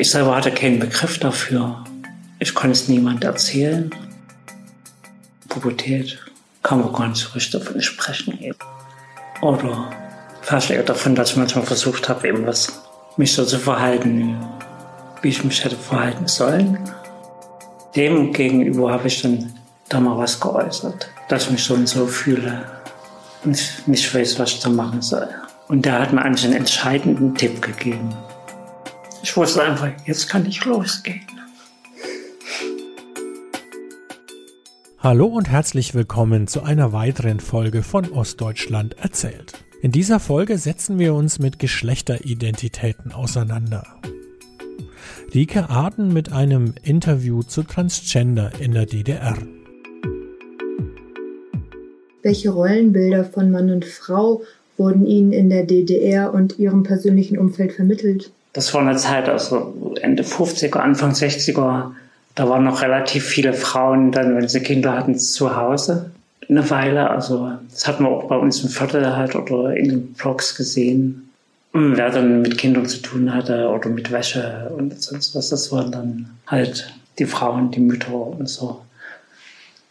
[0.00, 1.82] Ich selber hatte keinen Begriff dafür.
[2.38, 3.90] Ich konnte es niemand erzählen.
[5.48, 6.16] Pubertät
[6.62, 8.54] kann man gar nicht so richtig davon sprechen.
[9.40, 9.90] Oder
[10.42, 12.80] vielleicht eher davon, dass ich manchmal versucht habe, eben was,
[13.16, 14.36] mich so zu verhalten,
[15.20, 16.78] wie ich mich hätte verhalten sollen.
[17.96, 19.52] Dem gegenüber habe ich dann
[19.88, 22.62] da mal was geäußert, dass ich mich so und so fühle
[23.42, 25.28] und nicht weiß, was ich da machen soll.
[25.66, 28.14] Und der hat mir eigentlich einen entscheidenden Tipp gegeben.
[29.28, 31.20] Ich wusste einfach, jetzt kann ich losgehen.
[35.00, 39.52] Hallo und herzlich willkommen zu einer weiteren Folge von Ostdeutschland erzählt.
[39.82, 43.84] In dieser Folge setzen wir uns mit Geschlechteridentitäten auseinander.
[45.34, 49.36] Rike Arden mit einem Interview zu Transgender in der DDR.
[52.22, 54.40] Welche Rollenbilder von Mann und Frau
[54.78, 58.32] wurden Ihnen in der DDR und Ihrem persönlichen Umfeld vermittelt?
[58.52, 61.92] Das war eine Zeit, also Ende 50er, Anfang 60er.
[62.34, 66.10] Da waren noch relativ viele Frauen dann, wenn sie Kinder hatten, zu Hause
[66.48, 67.10] eine Weile.
[67.10, 71.30] Also das hat man auch bei uns im Viertel halt oder in den Blogs gesehen.
[71.72, 75.70] Und wer dann mit Kindern zu tun hatte oder mit Wäsche und sonst was, das
[75.70, 78.80] waren dann halt die Frauen, die Mütter und so.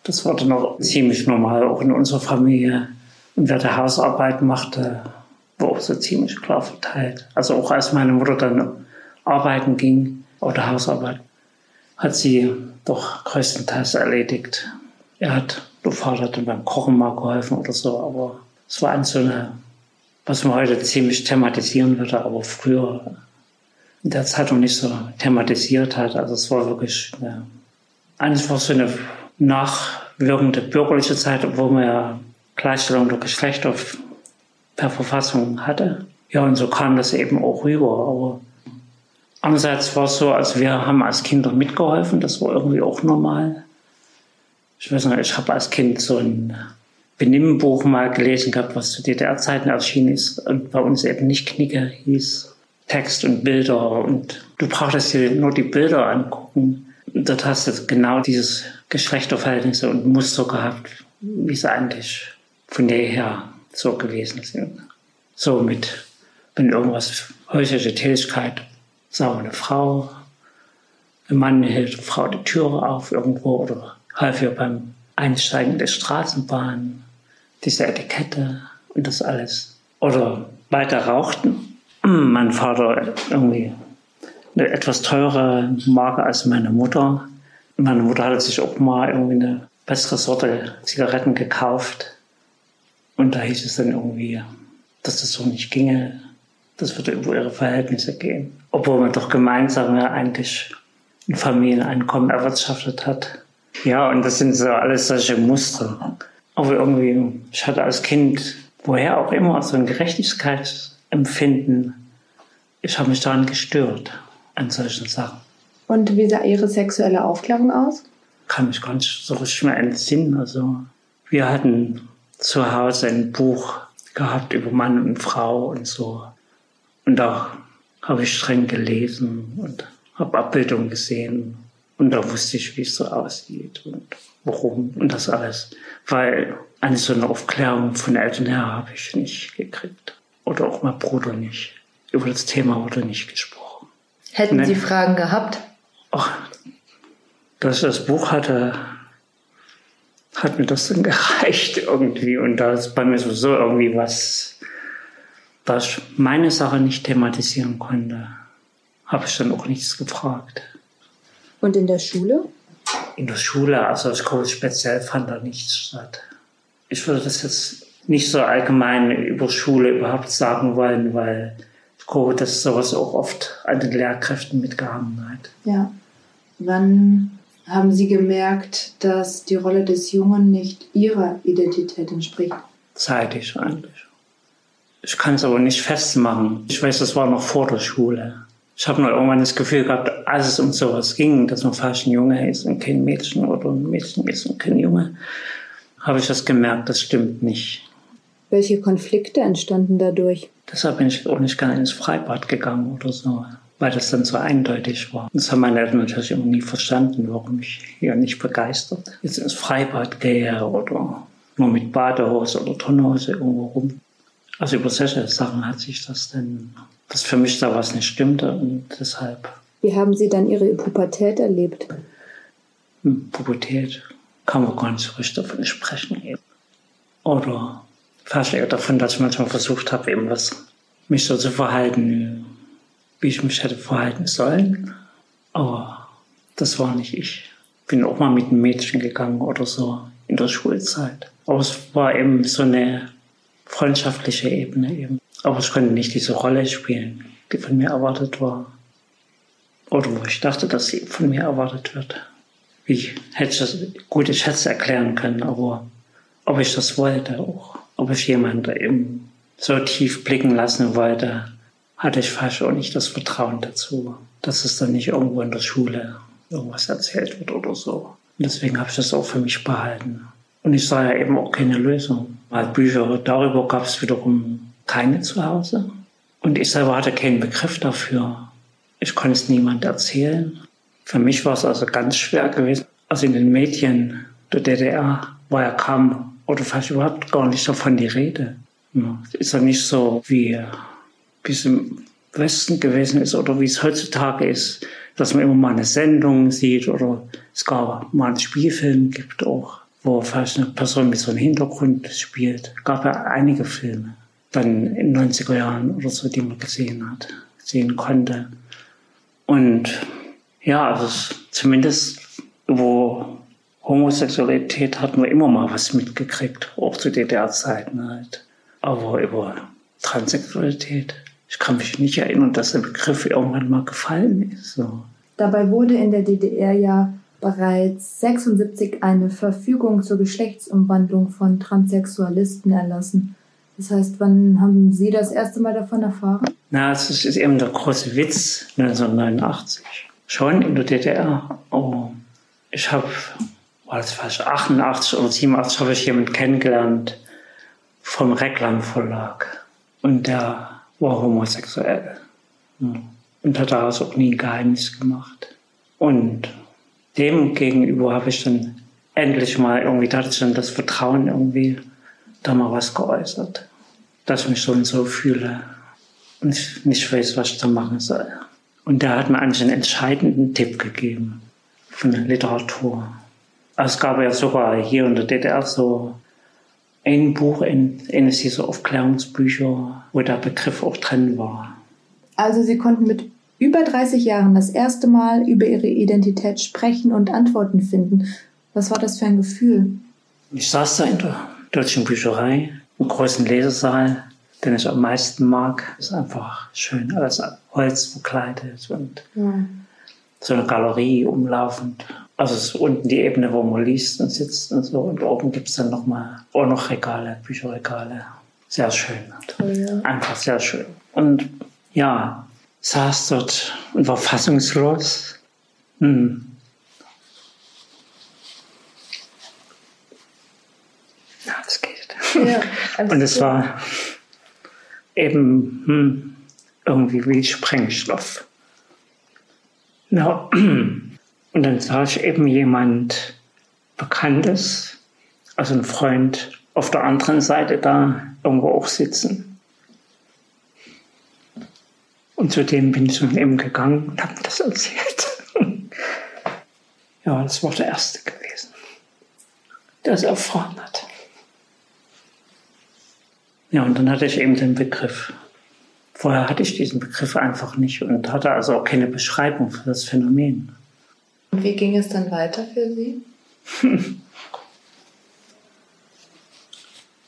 [0.03, 2.87] Das war dann auch ziemlich normal, auch in unserer Familie.
[3.35, 5.01] Und wer die Hausarbeit machte,
[5.57, 7.27] war auch so ziemlich klar verteilt.
[7.35, 8.85] Also auch als meine Mutter dann
[9.25, 11.19] arbeiten ging oder Hausarbeit,
[11.97, 12.53] hat sie
[12.85, 14.69] doch größtenteils erledigt.
[15.19, 19.03] Er hat, der Vater dann beim Kochen mal geholfen oder so, aber es war an
[19.03, 19.53] so eine,
[20.25, 23.17] was man heute ziemlich thematisieren würde, aber früher
[24.03, 26.15] in der Zeit noch nicht so thematisiert hat.
[26.15, 27.47] Also es war wirklich eine,
[28.17, 28.93] eines war so eine
[29.39, 32.19] nachwirkende bürgerliche Zeit, obwohl man ja
[32.55, 33.73] Gleichstellung der Geschlechter
[34.77, 36.05] per Verfassung hatte.
[36.29, 37.87] Ja, und so kam das eben auch rüber.
[37.87, 38.41] Aber
[39.41, 43.63] andererseits war es so, als wir haben als Kinder mitgeholfen, das war irgendwie auch normal.
[44.79, 46.55] Ich weiß noch, ich habe als Kind so ein
[47.17, 51.91] Benimmbuch mal gelesen gehabt, was zu DDR-Zeiten erschienen ist und bei uns eben nicht Knicke
[52.05, 52.53] hieß.
[52.87, 56.93] Text und Bilder und du brauchtest dir nur die Bilder angucken.
[57.13, 62.27] Und dort hast du genau dieses Geschlechterverhältnisse und Muster gehabt, wie es eigentlich
[62.67, 64.81] von jeher so gewesen sind.
[65.35, 66.05] So mit,
[66.55, 68.61] wenn irgendwas häusliche Tätigkeit,
[69.09, 70.09] sagen eine Frau,
[71.29, 75.79] ein Mann hält eine Frau die Türe auf irgendwo oder half ihr beim Einsteigen in
[75.79, 77.03] die Straßenbahn,
[77.63, 79.77] diese Etikette und das alles.
[79.99, 81.79] Oder weiter rauchten.
[82.03, 83.73] Mein Vater irgendwie
[84.55, 87.27] eine etwas teure Marke als meine Mutter.
[87.75, 92.16] Meine Mutter hatte sich auch mal irgendwie eine bessere Sorte Zigaretten gekauft.
[93.17, 94.41] Und da hieß es dann irgendwie,
[95.03, 96.21] dass das so nicht ginge.
[96.77, 98.53] Das würde über ihre Verhältnisse gehen.
[98.71, 100.71] Obwohl man doch gemeinsam ja eigentlich
[101.27, 103.39] ein Familieneinkommen erwirtschaftet hat.
[103.83, 106.17] Ja, und das sind so alles solche Muster.
[106.55, 111.93] Aber irgendwie, ich hatte als Kind, woher auch immer, so ein Gerechtigkeitsempfinden.
[112.81, 114.11] Ich habe mich daran gestört,
[114.55, 115.39] an solchen Sachen.
[115.87, 118.03] Und wie sah Ihre sexuelle Aufklärung aus?
[118.47, 120.37] Kann mich gar nicht so richtig mehr entsinnen.
[120.37, 120.77] Also,
[121.29, 122.07] wir hatten
[122.37, 123.79] zu Hause ein Buch
[124.13, 126.27] gehabt über Mann und Frau und so.
[127.05, 127.57] Und da
[128.01, 131.57] habe ich streng gelesen und habe Abbildungen gesehen.
[131.97, 135.71] Und da wusste ich, wie es so aussieht und warum und das alles.
[136.07, 140.15] Weil eine so eine Aufklärung von Eltern her habe ich nicht gekriegt.
[140.45, 141.73] Oder auch mein Bruder nicht.
[142.11, 143.87] Über das Thema wurde nicht gesprochen.
[144.31, 145.59] Hätten Sie Fragen gehabt?
[146.11, 146.31] Ach,
[147.59, 148.73] dass ich das Buch hatte,
[150.37, 152.37] hat mir das dann gereicht irgendwie.
[152.37, 154.59] Und da ist bei mir sowieso irgendwie was,
[155.65, 158.27] was ich meine Sache nicht thematisieren konnte,
[159.05, 160.61] habe ich dann auch nichts gefragt.
[161.59, 162.45] Und in der Schule?
[163.15, 166.21] In der Schule, also als Coach speziell fand da nichts statt.
[166.89, 171.57] Ich würde das jetzt nicht so allgemein über Schule überhaupt sagen wollen, weil
[171.99, 175.49] ich glaube, dass sowas auch oft an den Lehrkräften mitgehangen hat.
[175.65, 175.91] Ja.
[176.59, 182.55] Wann haben Sie gemerkt, dass die Rolle des Jungen nicht Ihrer Identität entspricht?
[182.95, 184.05] Zeitig eigentlich.
[185.01, 186.65] Ich kann es aber nicht festmachen.
[186.67, 188.45] Ich weiß, das war noch vor der Schule.
[188.75, 192.05] Ich habe nur irgendwann das Gefühl gehabt, als es um sowas ging, dass man falsch
[192.05, 195.15] ein Junge ist und kein Mädchen oder ein Mädchen ist und kein Junge,
[195.99, 197.83] habe ich das gemerkt, das stimmt nicht.
[198.49, 200.49] Welche Konflikte entstanden dadurch?
[200.71, 203.45] Deshalb bin ich auch nicht gerne ins Freibad gegangen oder so
[203.79, 205.29] weil das dann so eindeutig war.
[205.33, 209.53] Das haben meine Eltern natürlich immer nie verstanden, warum ich hier nicht begeistert jetzt ins
[209.53, 211.27] Freibad gehe oder
[211.57, 213.99] nur mit Badehose oder Turnhose irgendwo rum.
[214.59, 216.73] Also über solche Sachen hat sich das dann,
[217.09, 219.49] dass für mich da was nicht stimmte und deshalb
[219.81, 221.87] Wie haben Sie dann Ihre Pubertät erlebt?
[223.03, 224.01] Hm, Pubertät
[224.45, 226.23] kann man gar nicht so richtig davon sprechen.
[226.23, 226.41] Eben.
[227.23, 227.83] Oder
[228.23, 230.65] fast eher davon, dass ich manchmal versucht habe, eben was,
[231.07, 232.45] mich so zu verhalten,
[233.19, 234.93] wie ich mich hätte verhalten sollen.
[235.53, 236.07] Aber
[236.55, 237.49] das war nicht ich.
[237.87, 241.31] Bin auch mal mit einem Mädchen gegangen oder so in der Schulzeit.
[241.45, 243.09] Aber es war eben so eine
[243.65, 245.19] freundschaftliche Ebene eben.
[245.43, 248.71] Aber ich konnte nicht diese Rolle spielen, die von mir erwartet war.
[249.89, 252.15] Oder wo ich dachte, dass sie von mir erwartet wird.
[252.85, 253.77] Wie hätte ich das,
[254.09, 255.87] gut, ich hätte es erklären können, aber
[256.45, 261.51] ob ich das wollte auch, ob ich jemanden eben so tief blicken lassen wollte,
[261.97, 265.59] hatte ich fast auch nicht das Vertrauen dazu, dass es dann nicht irgendwo in der
[265.59, 266.17] Schule
[266.49, 268.15] irgendwas erzählt wird oder so.
[268.37, 270.27] Und deswegen habe ich das auch für mich behalten.
[270.63, 272.37] Und ich sah ja eben auch keine Lösung.
[272.49, 275.89] Weil Bücher darüber gab es wiederum keine zu Hause.
[276.41, 278.49] Und ich selber hatte keinen Begriff dafür.
[278.99, 280.59] Ich konnte es niemand erzählen.
[281.03, 282.85] Für mich war es also ganz schwer gewesen.
[283.09, 287.97] Also in den Medien der DDR war ja kaum oder fast überhaupt gar nicht davon
[287.97, 288.55] die Rede.
[288.93, 290.57] Ja, ist ja nicht so wie
[291.53, 294.85] es im Westen gewesen ist oder wie es heutzutage ist,
[295.15, 297.23] dass man immer mal eine Sendung sieht oder
[297.53, 302.07] es gab mal einen Spielfilm gibt auch, wo fast eine Person mit so einem Hintergrund
[302.07, 302.73] spielt.
[302.83, 304.15] Gab ja einige Filme
[304.51, 308.49] dann in den 90er Jahren oder so, die man gesehen hat, sehen konnte.
[309.45, 309.89] Und
[310.61, 312.19] ja, also zumindest
[312.67, 313.37] wo
[313.83, 318.45] Homosexualität hatten wir immer mal was mitgekriegt, auch zu DDR-Zeiten halt.
[318.81, 319.55] Aber über
[320.01, 321.15] Transsexualität,
[321.47, 324.73] ich kann mich nicht erinnern, dass der Begriff irgendwann mal gefallen ist.
[324.73, 325.03] So.
[325.37, 333.35] Dabei wurde in der DDR ja bereits 76 eine Verfügung zur Geschlechtsumwandlung von Transsexualisten erlassen.
[333.77, 336.49] Das heißt, wann haben Sie das erste Mal davon erfahren?
[336.71, 339.85] Na, das ist eben der große Witz 1989.
[340.25, 341.59] Schon in der DDR.
[341.69, 342.09] Oh,
[342.71, 343.07] ich habe,
[343.85, 347.17] war das fast 88 oder 87, habe ich jemanden kennengelernt
[348.01, 349.65] vom Reklam Verlag.
[350.01, 352.17] Und der war homosexuell.
[352.79, 355.55] Und hat daraus auch nie ein Geheimnis gemacht.
[355.97, 356.49] Und
[357.17, 358.81] dem gegenüber habe ich dann
[359.15, 361.79] endlich mal irgendwie, da hatte ich dann das Vertrauen irgendwie,
[362.43, 363.67] da mal was geäußert.
[364.25, 365.61] Dass ich mich so und so fühle
[366.41, 368.27] und ich nicht weiß, was ich da machen soll.
[368.85, 371.41] Und der hat mir eigentlich einen entscheidenden Tipp gegeben
[371.89, 373.07] von der Literatur.
[373.75, 376.15] Also es gab ja sogar hier in der DDR so
[377.07, 381.77] ein Buch, eines dieser Aufklärungsbücher, wo der Begriff auch drin war.
[382.35, 387.31] Also Sie konnten mit über 30 Jahren das erste Mal über Ihre Identität sprechen und
[387.31, 388.27] Antworten finden.
[388.73, 389.91] Was war das für ein Gefühl?
[390.51, 391.35] Ich saß da in der
[391.71, 394.23] deutschen Bücherei, im großen Lesesaal,
[394.63, 395.95] den ich am meisten mag.
[395.97, 399.53] Ist einfach schön, alles Holz bekleidet und ja.
[400.41, 402.05] so eine Galerie umlaufend.
[402.37, 405.01] Also es ist unten die Ebene, wo man liest und sitzt und so.
[405.01, 408.25] Und oben gibt es dann nochmal auch noch Regale, Bücherregale.
[408.69, 409.33] Sehr schön.
[409.47, 410.01] Toll, ja.
[410.01, 410.85] Einfach sehr schön.
[411.13, 411.49] Und
[411.93, 412.47] ja,
[412.81, 415.39] saß dort und war fassungslos.
[415.99, 416.45] Hm.
[421.43, 422.15] Ja, das geht.
[422.35, 422.61] Ja,
[423.03, 423.81] und es war
[425.15, 426.35] eben hm,
[426.85, 428.45] irgendwie wie Sprengstoff.
[430.11, 430.47] Ja.
[431.53, 433.33] Und dann sah ich eben jemand
[433.97, 434.97] Bekanntes,
[435.55, 439.59] also ein Freund auf der anderen Seite da irgendwo auch sitzen.
[442.35, 445.27] Und zu dem bin ich dann eben gegangen und habe das erzählt.
[447.25, 448.69] ja, das war der Erste gewesen,
[450.05, 451.07] der es erfahren hat.
[453.71, 455.33] Ja, und dann hatte ich eben den Begriff.
[456.13, 460.03] Vorher hatte ich diesen Begriff einfach nicht und hatte also auch keine Beschreibung für das
[460.03, 460.75] Phänomen.
[461.57, 463.19] Und wie ging es dann weiter für Sie?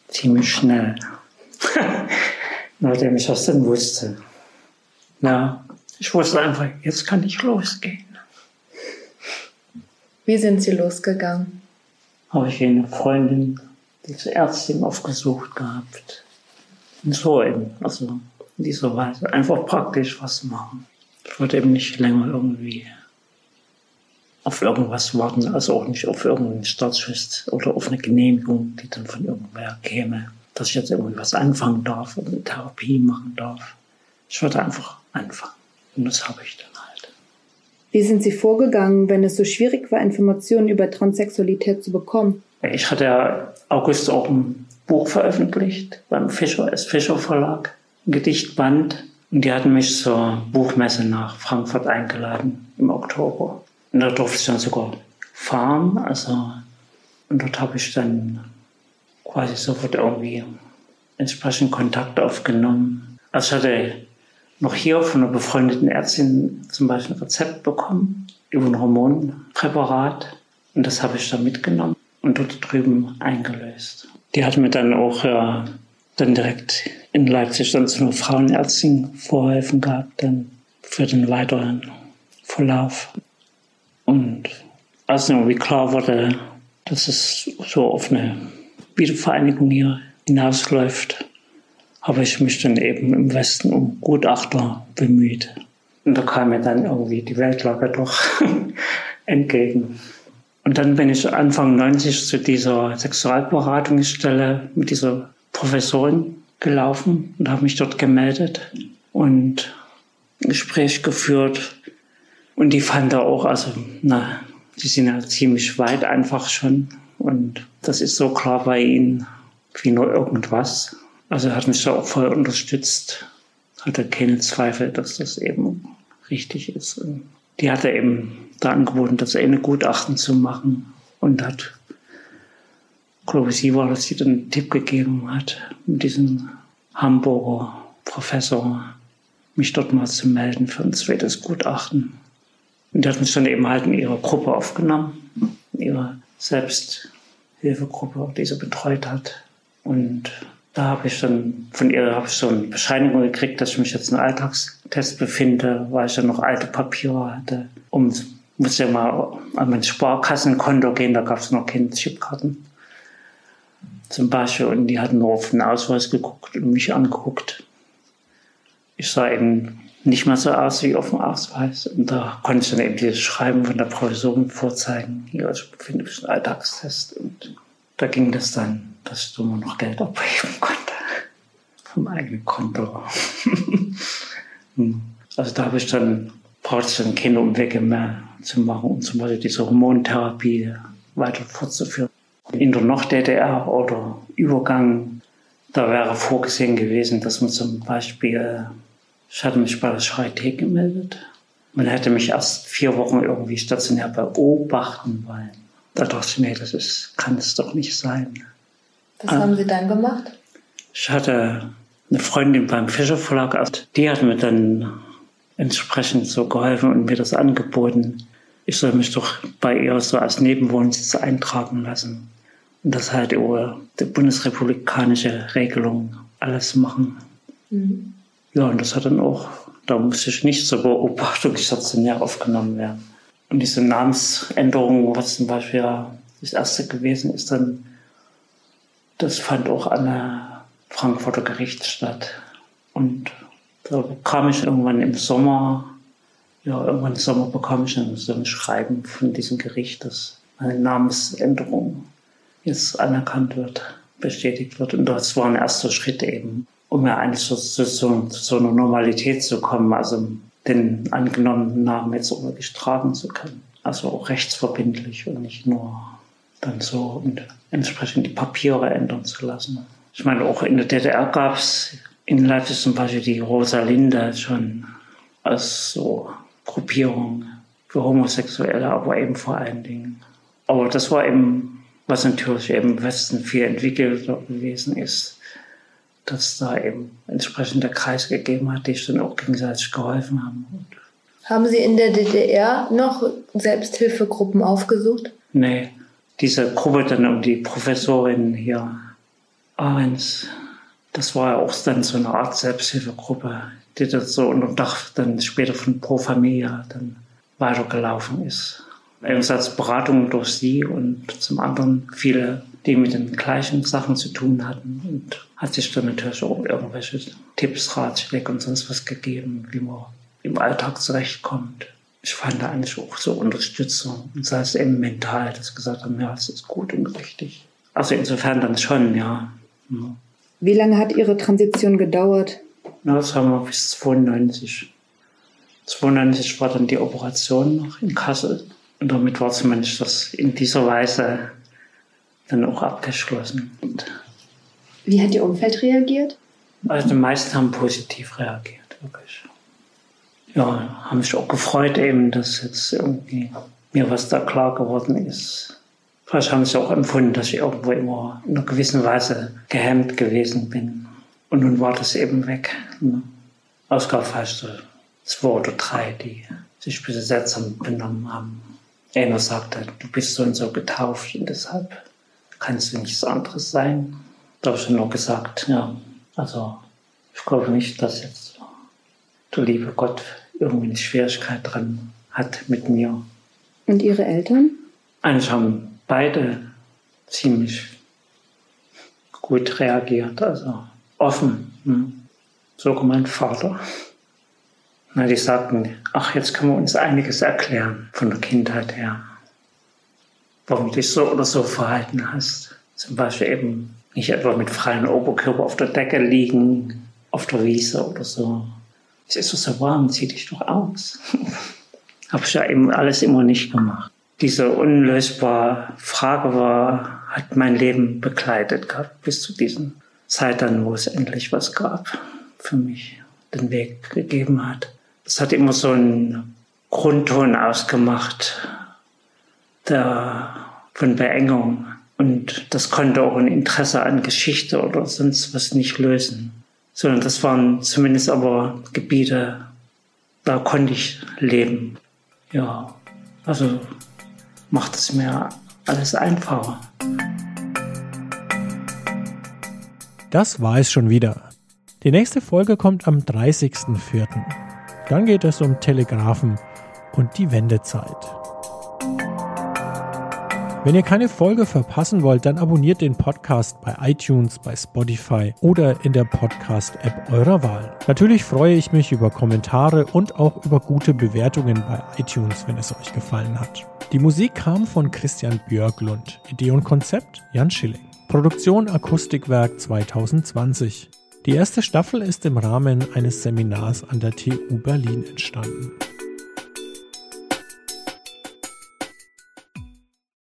[0.08, 0.94] Ziemlich schnell.
[2.80, 4.22] Nachdem ich das dann wusste.
[5.22, 5.66] Ja,
[5.98, 8.06] ich wusste einfach, jetzt kann ich losgehen.
[10.26, 11.64] Wie sind Sie losgegangen?
[12.30, 13.60] Habe ich eine Freundin,
[14.06, 16.24] diese Ärztin aufgesucht gehabt.
[17.04, 18.20] Und so eben, also
[18.60, 19.34] in dieser Weise.
[19.34, 20.86] Einfach praktisch was machen.
[21.26, 22.86] Ich wollte eben nicht länger irgendwie
[24.44, 29.06] auf irgendwas warten, also auch nicht auf irgendeinen Startschuss oder auf eine Genehmigung, die dann
[29.06, 33.76] von irgendwer käme, dass ich jetzt irgendwie was anfangen darf oder eine Therapie machen darf.
[34.30, 35.54] Ich wollte einfach anfangen
[35.96, 37.12] und das habe ich dann halt.
[37.92, 42.44] Wie sind Sie vorgegangen, wenn es so schwierig war, Informationen über Transsexualität zu bekommen?
[42.62, 46.86] Ich hatte ja August auch ein Buch veröffentlicht beim Fischer, S.
[46.86, 53.64] Fischer Verlag, ein Gedichtband Und die hatten mich zur Buchmesse nach Frankfurt eingeladen im Oktober.
[53.92, 54.94] Und da durfte ich dann sogar
[55.34, 55.98] fahren.
[55.98, 56.52] Also,
[57.30, 58.44] und dort habe ich dann
[59.24, 60.44] quasi sofort irgendwie
[61.18, 63.20] entsprechend Kontakt aufgenommen.
[63.32, 63.96] Also ich hatte
[64.60, 70.36] noch hier von einer befreundeten Ärztin zum Beispiel ein Rezept bekommen über ein Hormonpräparat.
[70.76, 74.08] Und das habe ich dann mitgenommen und dort drüben eingelöst.
[74.36, 75.66] Die hat mir dann auch ja,
[76.18, 81.90] dann direkt in Leipzig dann zu einer Frauenärztin vorhelfen gehabt, dann für den weiteren
[82.44, 83.14] Verlauf.
[84.10, 84.50] Und
[85.06, 86.36] als irgendwie klar wurde,
[86.86, 88.38] dass es so auf eine
[88.96, 91.26] Wiedervereinigung hier hinausläuft,
[92.02, 95.54] habe ich mich dann eben im Westen um Gutachter bemüht.
[96.06, 98.20] Und da kam mir dann irgendwie die Weltlage doch
[99.28, 100.00] entgegen.
[100.64, 107.62] Und dann bin ich Anfang 90 zu dieser Sexualberatungsstelle mit dieser Professorin gelaufen und habe
[107.62, 108.72] mich dort gemeldet
[109.14, 109.72] und
[110.42, 111.79] ein Gespräch geführt.
[112.60, 114.42] Und die fand da auch, also, na,
[114.84, 116.90] die sind ja ziemlich weit einfach schon.
[117.18, 119.26] Und das ist so klar bei ihnen
[119.82, 120.98] wie nur irgendwas.
[121.30, 123.26] Also er hat mich da auch voll unterstützt,
[123.80, 125.86] hatte keine Zweifel, dass das eben
[126.30, 126.98] richtig ist.
[126.98, 127.22] Und
[127.62, 131.72] die hatte eben da angeboten, das eine Gutachten zu machen und hat,
[133.26, 136.50] glaube ich, sie war, dass sie dann einen Tipp gegeben hat, mit diesem
[136.94, 138.84] Hamburger Professor
[139.56, 142.20] mich dort mal zu melden für ein zweites Gutachten.
[142.92, 145.30] Und die hat mich dann eben halt in ihre Gruppe aufgenommen,
[145.74, 149.44] in ihre Selbsthilfegruppe, die sie betreut hat.
[149.84, 150.32] Und
[150.74, 154.12] da habe ich dann von ihr ich so eine Bescheinigung gekriegt, dass ich mich jetzt
[154.12, 157.70] in Alltagstest befinde, weil ich ja noch alte Papiere hatte.
[157.90, 158.14] Um
[158.60, 162.66] musste ja mal an mein Sparkassenkonto gehen, da gab es noch keine Chipkarten.
[164.10, 167.64] Zum Beispiel, und die hatten nur auf den Ausweis geguckt und mich angeguckt.
[168.98, 171.88] Ich sah eben nicht mehr so aus wie auf dem Ausweis.
[171.88, 175.28] Und da konnte ich dann eben dieses Schreiben von der Professorin vorzeigen.
[175.30, 177.14] Hier, ich befinde mich im Alltagstest.
[177.14, 177.56] Und
[177.98, 180.94] da ging das dann, dass ich immer noch Geld abheben konnte.
[181.84, 183.04] Vom eigenen Konto.
[184.76, 185.02] Hm.
[185.36, 186.32] also da habe ich dann,
[186.64, 190.74] brauchte ich dann keine Umwege mehr zu machen, um zum Beispiel diese Hormontherapie
[191.16, 192.10] weiter fortzuführen.
[192.54, 195.22] In der Noch-DDR oder Übergang,
[195.74, 198.68] da wäre vorgesehen gewesen, dass man zum Beispiel,
[199.30, 201.18] ich hatte mich bei der Charité gemeldet.
[201.74, 205.52] Man hätte mich erst vier Wochen irgendwie stationär beobachten wollen.
[205.94, 208.34] Da dachte ich, nee, das ist, kann es doch nicht sein.
[209.22, 210.32] Was haben Sie dann gemacht?
[210.94, 211.70] Ich hatte
[212.10, 213.56] eine Freundin beim Fischer Verlag,
[213.96, 215.00] die hat mir dann
[215.58, 218.26] entsprechend so geholfen und mir das angeboten.
[218.66, 222.30] Ich soll mich doch bei ihr so als Nebenwohnsitz eintragen lassen.
[222.84, 227.18] Und das halt über die bundesrepublikanische Regelung alles machen.
[227.70, 228.14] Mhm.
[228.54, 229.48] Ja, und das hat dann auch,
[229.86, 233.04] da musste ich nicht zur Beobachtung stationär aufgenommen werden.
[233.50, 236.06] Und diese Namensänderung, was zum Beispiel
[236.42, 237.86] das erste gewesen ist, dann,
[239.18, 242.32] das fand auch an der Frankfurter Gericht statt.
[242.94, 243.32] Und
[243.84, 245.86] da kam ich irgendwann im Sommer,
[246.64, 250.78] ja, irgendwann im Sommer bekam ich dann so ein Schreiben von diesem Gericht, dass eine
[250.78, 252.06] Namensänderung
[252.64, 253.82] jetzt anerkannt wird,
[254.20, 254.94] bestätigt wird.
[254.94, 258.72] Und das war ein erster Schritt eben, um ja eigentlich so, so, so, so einer
[258.72, 260.28] Normalität zu kommen, also
[260.68, 263.64] den angenommenen Namen jetzt auch wirklich tragen zu können.
[263.84, 266.02] Also auch rechtsverbindlich und nicht nur
[266.62, 267.42] dann so und
[267.72, 269.86] entsprechend die Papiere ändern zu lassen.
[270.14, 274.86] Ich meine, auch in der DDR gab es in Leipzig zum Beispiel die Rosalinde schon
[275.44, 276.30] als so
[276.66, 277.46] Gruppierung
[277.88, 280.22] für Homosexuelle, aber eben vor allen Dingen.
[280.68, 285.39] Aber das war eben, was natürlich eben im Westen viel entwickelter gewesen ist
[286.32, 290.66] dass da eben entsprechend der Kreis gegeben hat, die sich dann auch gegenseitig geholfen haben.
[291.46, 295.32] Haben Sie in der DDR noch Selbsthilfegruppen aufgesucht?
[295.52, 295.90] Nee,
[296.40, 298.96] diese Gruppe dann um die Professorin hier,
[299.76, 300.48] Ahrens,
[301.14, 303.64] das war ja auch dann so eine Art Selbsthilfegruppe,
[303.98, 307.16] die das so unter Dach dann später von Pro Familia dann
[307.58, 308.84] weitergelaufen ist.
[309.22, 314.68] Einerseits Beratung durch sie und zum anderen viele die mit den gleichen Sachen zu tun
[314.68, 317.20] hatten und hat sich dann natürlich auch irgendwelche
[317.56, 320.06] Tipps, Ratschläge und sonst was gegeben, wie man
[320.44, 321.88] im Alltag zurechtkommt.
[322.22, 326.20] Ich fand da eigentlich auch so Unterstützung und sei es eben mental, dass gesagt haben,
[326.20, 327.66] ja, es ist gut und richtig.
[327.94, 329.52] Also insofern dann schon, ja.
[330.60, 332.60] Wie lange hat Ihre Transition gedauert?
[333.04, 334.92] Na, das haben wir bis 92.
[335.86, 338.66] 92 war dann die Operation noch in Kassel.
[339.00, 341.52] Und damit war zumindest das in dieser Weise
[342.50, 343.78] dann auch abgeschlossen.
[343.82, 344.06] Und
[345.06, 346.38] Wie hat Ihr Umfeld reagiert?
[346.88, 348.98] Also die meisten haben positiv reagiert.
[349.02, 349.44] wirklich.
[350.56, 353.52] Ja, haben mich auch gefreut eben, dass jetzt irgendwie
[353.94, 355.80] mir was da klar geworden ist.
[356.26, 360.70] Vielleicht haben sie auch empfunden, dass ich irgendwo immer in einer gewissen Weise gehemmt gewesen
[360.70, 361.08] bin.
[361.50, 362.76] Und nun war das eben weg.
[363.00, 363.24] Ne?
[363.90, 364.68] Ausgabe vielleicht so
[365.24, 366.46] zwei oder drei, die
[366.80, 368.62] sich ein bisschen seltsam benommen haben.
[369.16, 371.90] Einer sagte, du bist so und so getauft und deshalb
[372.60, 374.16] kannst du nichts anderes sein.
[374.62, 375.96] Da habe ich nur gesagt, ja,
[376.36, 376.78] also
[377.34, 378.60] ich glaube nicht, dass jetzt
[379.56, 380.22] der liebe Gott
[380.60, 383.22] irgendwie eine Schwierigkeit dran hat mit mir.
[383.88, 384.72] Und Ihre Eltern?
[385.22, 386.62] Eigentlich haben beide
[387.28, 387.88] ziemlich
[389.42, 390.84] gut reagiert, also
[391.18, 391.74] offen.
[391.86, 392.28] Hm.
[392.78, 393.80] Sogar mein Vater.
[395.16, 399.22] Na, die sagten, ach, jetzt können wir uns einiges erklären von der Kindheit her.
[400.70, 402.76] Warum du dich so oder so verhalten hast.
[402.96, 408.08] Zum Beispiel eben nicht etwa mit freiem Oberkörper auf der Decke liegen, auf der Wiese
[408.08, 408.68] oder so.
[409.28, 411.20] Es ist doch so warm, zieh dich doch aus.
[412.30, 414.12] Habe ich ja eben alles immer nicht gemacht.
[414.42, 419.94] Diese unlösbare Frage war, hat mein Leben begleitet gehabt bis zu diesem
[420.28, 422.08] Zeit dann, wo es endlich was gab
[422.60, 423.22] für mich,
[423.56, 424.92] den Weg gegeben hat.
[425.26, 426.56] Es hat immer so einen
[426.92, 428.68] Grundton ausgemacht,
[429.90, 430.56] der
[430.94, 431.86] von Beengung.
[432.18, 436.52] Und das konnte auch ein Interesse an Geschichte oder sonst was nicht lösen.
[436.94, 439.66] Sondern das waren zumindest aber Gebiete,
[440.44, 441.98] da konnte ich leben.
[442.52, 442.94] Ja,
[443.46, 443.80] also
[444.72, 445.50] macht es mir
[445.86, 446.82] alles einfacher.
[450.30, 451.50] Das war es schon wieder.
[452.04, 454.28] Die nächste Folge kommt am 30.04.
[455.08, 456.60] Dann geht es um Telegrafen
[457.14, 458.39] und die Wendezeit.
[460.86, 466.06] Wenn ihr keine Folge verpassen wollt, dann abonniert den Podcast bei iTunes, bei Spotify oder
[466.06, 467.98] in der Podcast-App eurer Wahl.
[468.08, 472.96] Natürlich freue ich mich über Kommentare und auch über gute Bewertungen bei iTunes, wenn es
[472.98, 473.86] euch gefallen hat.
[474.14, 478.08] Die Musik kam von Christian Björklund, Idee und Konzept Jan Schilling.
[478.30, 481.10] Produktion Akustikwerk 2020.
[481.46, 485.92] Die erste Staffel ist im Rahmen eines Seminars an der TU Berlin entstanden.